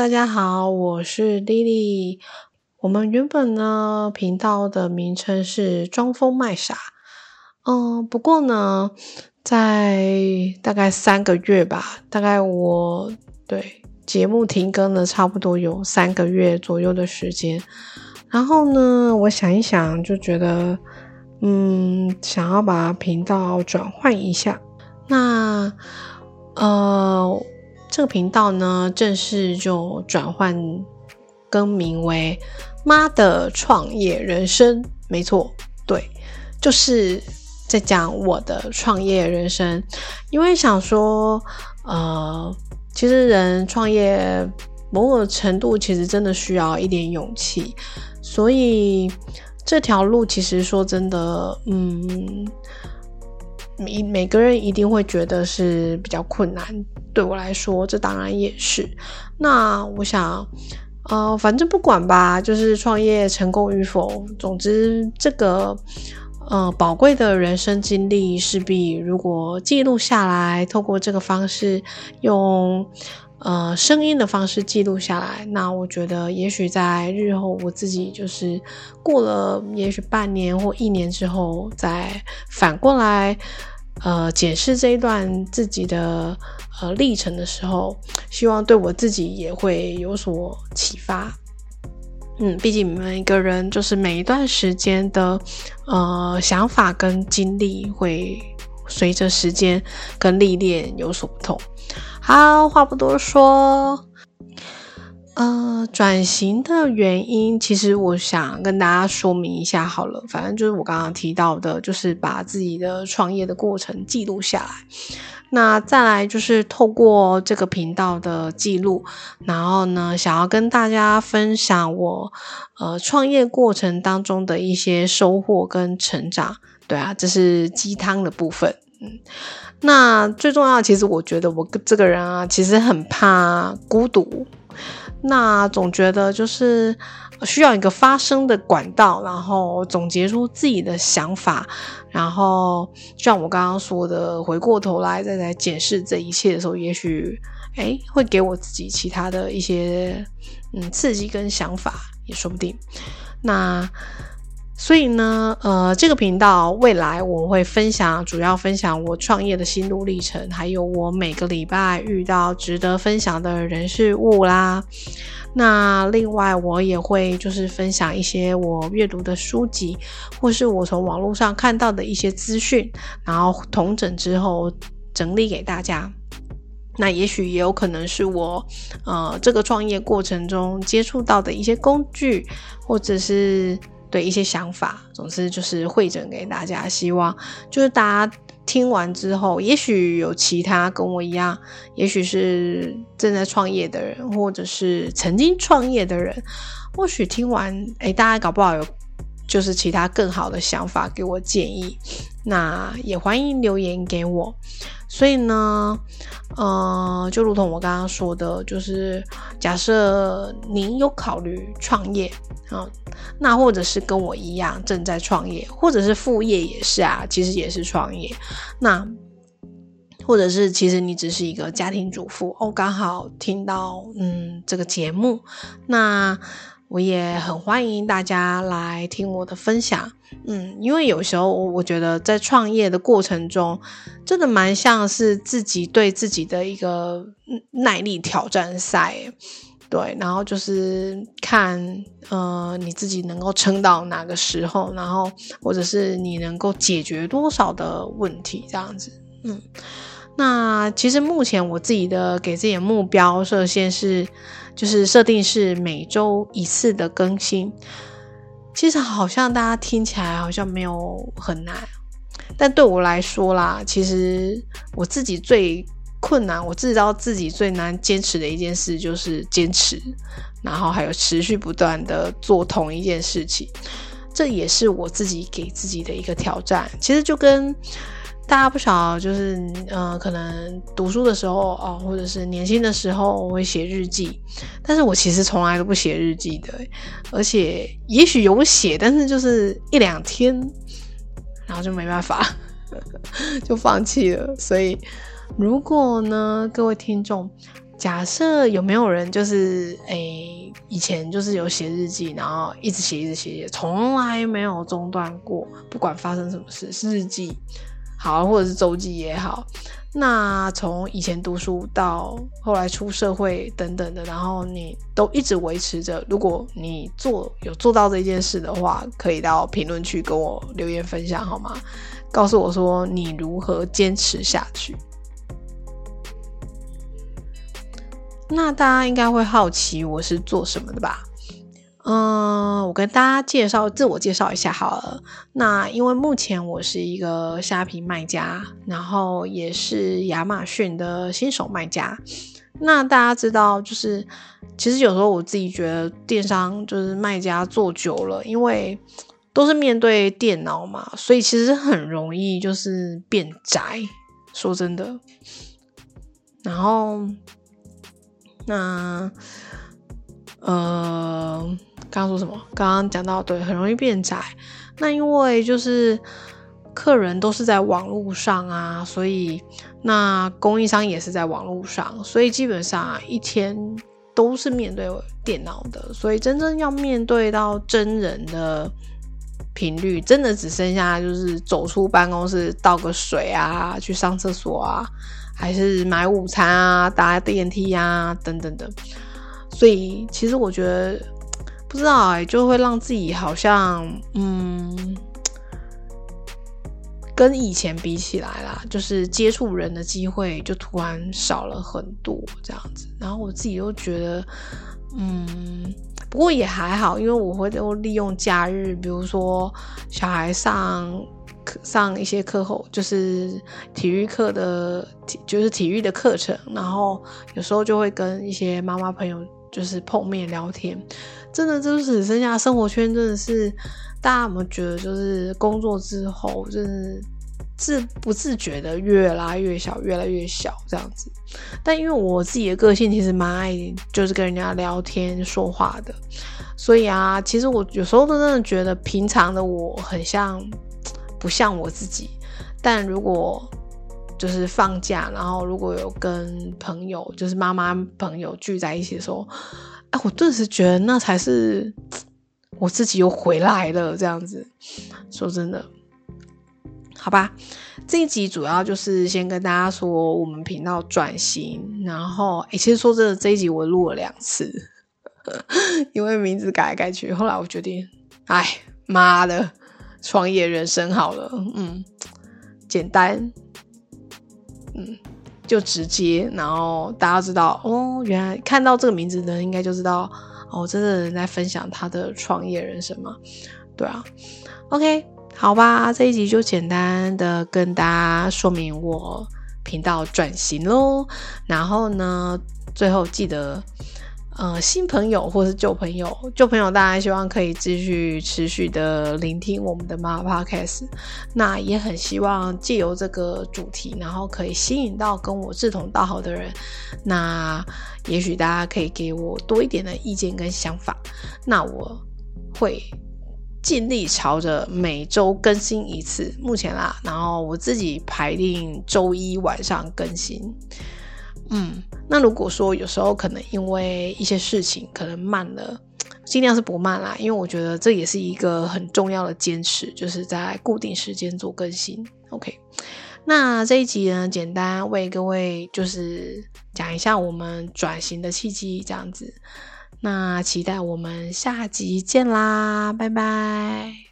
[0.00, 2.20] 大家好，我是 Lily。
[2.78, 6.74] 我们原本呢频道的名称是装疯卖傻，
[7.66, 8.92] 嗯，不过呢，
[9.44, 10.08] 在
[10.62, 13.12] 大概三个月吧，大概我
[13.46, 17.62] 对节目停更了差不多有三个月左右的时间。
[18.30, 20.78] 然后呢，我想一想，就觉得，
[21.42, 24.58] 嗯，想要把频道转换一下。
[25.08, 25.70] 那，
[26.56, 27.38] 呃。
[27.90, 30.56] 这个频道呢，正式就转换
[31.50, 32.38] 更名为
[32.86, 34.84] “妈的创业人生”。
[35.10, 35.50] 没错，
[35.86, 36.08] 对，
[36.60, 37.20] 就是
[37.68, 39.82] 在讲我的创业人生。
[40.30, 41.42] 因为想说，
[41.84, 42.54] 呃，
[42.94, 44.48] 其实人创业
[44.92, 47.74] 某种程度其实真的需要一点勇气，
[48.22, 49.10] 所以
[49.66, 52.46] 这条路其实说真的，嗯。
[53.80, 56.64] 每每个人一定会觉得是比较困难，
[57.14, 58.88] 对我来说，这当然也是。
[59.38, 60.46] 那我想，
[61.08, 65.76] 呃，反正不管吧，就是创业成功与否，总之这个，
[66.48, 71.82] 呃，宝贵的人生经历，势必如果记录下来，透过这个方式
[72.20, 72.86] 用。
[73.40, 78.60] 呃，声音的方式记录下来，那我觉得也许在日后我自己就是
[79.02, 83.34] 过了，也许半年或一年之后，再反过来
[84.04, 86.36] 呃检视这一段自己的
[86.82, 87.96] 呃历程的时候，
[88.30, 91.32] 希望对我自己也会有所启发。
[92.40, 95.40] 嗯，毕竟每个人就是每一段时间的
[95.86, 98.38] 呃想法跟经历，会
[98.90, 99.82] 随着时间
[100.18, 101.58] 跟历练有所不同。
[102.20, 104.04] 好，话不多说，
[105.34, 110.22] 呃，转型的原因，其实我想跟大家说明一下好了。
[110.28, 114.70] 反正就是我刚刚提到的，就是把自己的创业的过程记录下来。
[115.52, 119.04] 那再来就是透过这个频道的记录，
[119.44, 122.32] 然后呢，想要跟大家分享我
[122.78, 126.58] 呃创业过程当中的一些收获跟成长。
[126.90, 128.74] 对啊，这是鸡汤的部分。
[129.00, 129.20] 嗯。
[129.82, 134.44] 那最重要，其实我觉得我这个人啊，其实很怕孤独。
[135.22, 136.98] 那总觉得就是
[137.44, 141.64] 需要一个发声的管道，然后总结出自己的想法，
[142.10, 147.40] 然后像我刚刚说的，回过头来再来检视这一切的时候，也许
[147.76, 150.26] 哎会给我自己其他的一些
[150.74, 151.94] 嗯刺激跟想法，
[152.26, 152.76] 也说不定。
[153.42, 153.88] 那。
[154.82, 164.82] 所以呢，呃，这个频道未来我会分享，主要分享我创业的心路历程，还有我每个礼拜遇到值得分享的人事物啦。
[165.52, 169.98] 那另外我也会就是分享一些我阅读的书籍，
[170.40, 172.90] 或是我从网络上看到的一些资讯，
[173.22, 174.72] 然后同整之后
[175.12, 176.10] 整理给大家。
[176.96, 178.66] 那也许也有可能是我，
[179.04, 182.46] 呃，这个创业过程中接触到的一些工具，
[182.80, 183.78] 或者是。
[184.10, 187.36] 对一些想法，总之就是会诊给大家，希望
[187.70, 191.56] 就是大家听完之后，也许有其他跟我一样，
[191.94, 196.42] 也许是正在创业的人，或者是曾经创业的人，
[196.94, 198.86] 或许听完，哎，大家搞不好有
[199.50, 201.98] 就是其他更好的想法给我建议，
[202.44, 204.54] 那也欢迎留言给我。
[205.08, 205.98] 所以呢，
[206.56, 209.24] 呃，就如同我刚刚说的，就是
[209.58, 212.30] 假设您有考虑创业
[212.68, 212.88] 啊，
[213.40, 218.32] 那或者是跟我一样正在创业，或者是副业也是啊，其实也是创业。
[218.78, 219.04] 那
[220.24, 225.40] 或者是其实你只是一个家庭主妇哦，刚好听到嗯这个节目，
[225.88, 226.38] 那。
[226.90, 230.10] 我也很欢迎大家来听我的分享，
[230.44, 233.80] 嗯，因为有时候我觉得在创业的过程中，
[234.26, 237.24] 真的蛮像是自己对自己的一个
[237.70, 239.14] 耐力挑战赛，
[239.88, 245.30] 对，然后就是看呃你自己能够撑到哪个时候，然后
[245.62, 249.12] 或者是你能够解决多少的问题这样子，
[249.44, 249.62] 嗯，
[250.36, 254.26] 那其实目前我自己的给自己的目标设限是。
[254.76, 257.70] 就是设定是每周一次的更新，
[258.72, 261.76] 其实好像大家听起来好像没有很难，
[262.56, 265.84] 但对我来说啦，其实我自己最
[266.20, 270.00] 困难，我知道自己最难坚持的一件事就是坚持，
[270.62, 273.68] 然后还有持续不断的做同一件事情，
[274.32, 276.88] 这也是我自己给自己的一个挑战。
[277.00, 277.74] 其实就跟。
[278.50, 284.42] 大家不少，就是呃，可能读书的时候啊，或者是年轻的时候，我会写日记。
[284.82, 286.74] 但是我其实从来都不写日记的，
[287.30, 290.52] 而且也许有写，但是就是一两天，
[291.64, 292.44] 然后就没办法，
[293.62, 294.52] 就放弃了。
[294.56, 294.98] 所以，
[295.56, 297.48] 如果呢，各位听众
[297.96, 307.56] 假设有没有人就是诶，以前就是有写日记，然后一直写一直写写，从来没有中断过，不管发生什么事，日记
[308.22, 309.66] 好，或者是周记也好。
[310.12, 316.22] 那从以前读书到后来出社会等等的，然后你都一直维持着。
[316.28, 321.74] 如果你做有做到这件事的话，可以到评论区跟我留言分享好吗？
[322.30, 324.94] 告诉我说你如何坚持下去。
[328.48, 331.22] 那大家应该会好奇我是做什么的吧？
[332.04, 335.22] 嗯，我跟大家介绍自我介绍一下好了。
[335.52, 342.18] 那因为目前我是一个虾皮卖家，然后也是亚马逊的新手卖家。
[342.80, 344.26] 那大家知道，就是
[344.78, 348.98] 其实有时候我自己觉得电商就是卖家做久了，因为
[349.52, 354.00] 都是面对电脑嘛，所以其实很容易就是变宅。
[354.52, 355.20] 说真的，
[356.62, 357.20] 然后。
[358.66, 359.32] 那，
[360.60, 361.76] 呃，
[362.10, 362.60] 刚刚说什么？
[362.74, 364.42] 刚刚讲到对，很容易变窄。
[364.98, 366.18] 那因为就是
[366.92, 369.62] 客人都是在网络上啊，所以
[370.02, 373.76] 那供应商也是在网络上，所以基本上一天
[374.34, 375.08] 都是面对
[375.44, 376.12] 电脑的。
[376.12, 378.90] 所以真正要面对到真人的
[379.72, 385.08] 频率，真的只剩下就是走出办公室倒个水啊，去上厕所啊。
[385.52, 388.90] 还是买午餐啊，搭电梯啊，等等等。
[389.70, 391.20] 所以其实我觉得，
[391.90, 395.16] 不知道哎，就会让自己好像，嗯，
[397.34, 403.08] 跟以前比起来啦，就是接触人的机会就突然少了很多这样子。
[403.18, 404.46] 然后我自己又觉得，
[405.18, 405.92] 嗯，
[406.30, 409.72] 不过也还好，因为我会都利用假日，比如说
[410.08, 411.10] 小孩上
[411.64, 411.80] 课。
[411.82, 413.52] 上一些课后就是
[413.94, 417.22] 体育课的体，就是体育的课程，然后
[417.54, 421.00] 有时候就会跟一些妈妈朋友就是碰面聊天，
[421.52, 423.70] 真的就是只剩下生活圈，真的是
[424.20, 427.22] 大家有没有觉得就是工作之后，就是
[427.76, 431.30] 自不自觉的越拉越小，越来越小这样子。
[431.82, 436.14] 但因为我自己的个性其实蛮爱就是跟人家聊天说话的，
[436.76, 440.62] 所以啊，其实我有时候都真的觉得平常的我很像。
[441.38, 442.28] 不像我自己，
[442.82, 443.66] 但如果
[444.38, 449.48] 就是放假，然后如果有跟朋友，就是妈妈朋友聚在一起的时候，
[450.10, 451.92] 哎，我顿时觉得那才是
[452.78, 454.16] 我自己又回来了。
[454.16, 454.66] 这样子，
[455.30, 455.84] 说真的，
[457.16, 457.52] 好吧，
[458.06, 464.72] 这一集主要就是先跟大家说我们频道转型，然后，哎，其实说真的，这一集我录了两次，
[466.12, 468.08] 因为名字改来改去，后来我决定，
[468.46, 468.66] 哎，
[469.06, 469.70] 妈的。
[470.22, 472.04] 创业人生好了，嗯，
[472.86, 473.50] 简单，
[474.92, 475.16] 嗯，
[475.70, 480.28] 就直接，然后大家知道哦，原来看到这个名字的人应该就知道
[480.68, 483.36] 哦，真的人在分享他的创业人生嘛？
[483.96, 484.24] 对啊
[484.88, 485.24] ，OK，
[485.54, 489.46] 好吧，这一集就简单的跟大家说明我
[489.84, 491.24] 频道转型喽，
[491.66, 492.58] 然后呢，
[492.92, 493.80] 最后记得。
[494.60, 501.08] 呃，新朋友或是旧朋友，旧朋友，大家希望可以继续持续的聆听我们的妈妈 podcast。
[501.54, 506.70] 那也很希望借由这个主题，然后可以吸引到跟我志同道合的人。
[507.24, 507.82] 那
[508.26, 511.16] 也许大家可以给我多一点的意见跟想法。
[511.64, 512.20] 那我
[512.78, 513.02] 会
[513.82, 520.60] 尽力朝着每周更新一次，目前啦，然后我自己排定周一晚上更新。
[521.70, 526.00] 嗯，那如果说有时候可能因为一些事情可能慢了，
[526.44, 532.26] 尽量是不慢啦，因为我觉得这也是一个很重要的坚持，就是在固定时间做更新。
[532.50, 532.78] OK，
[533.44, 539.54] 那这一集呢，简单为各位就是讲一下我们转型的契机，这样子。
[540.22, 544.29] 那期待我们下集见啦，拜拜。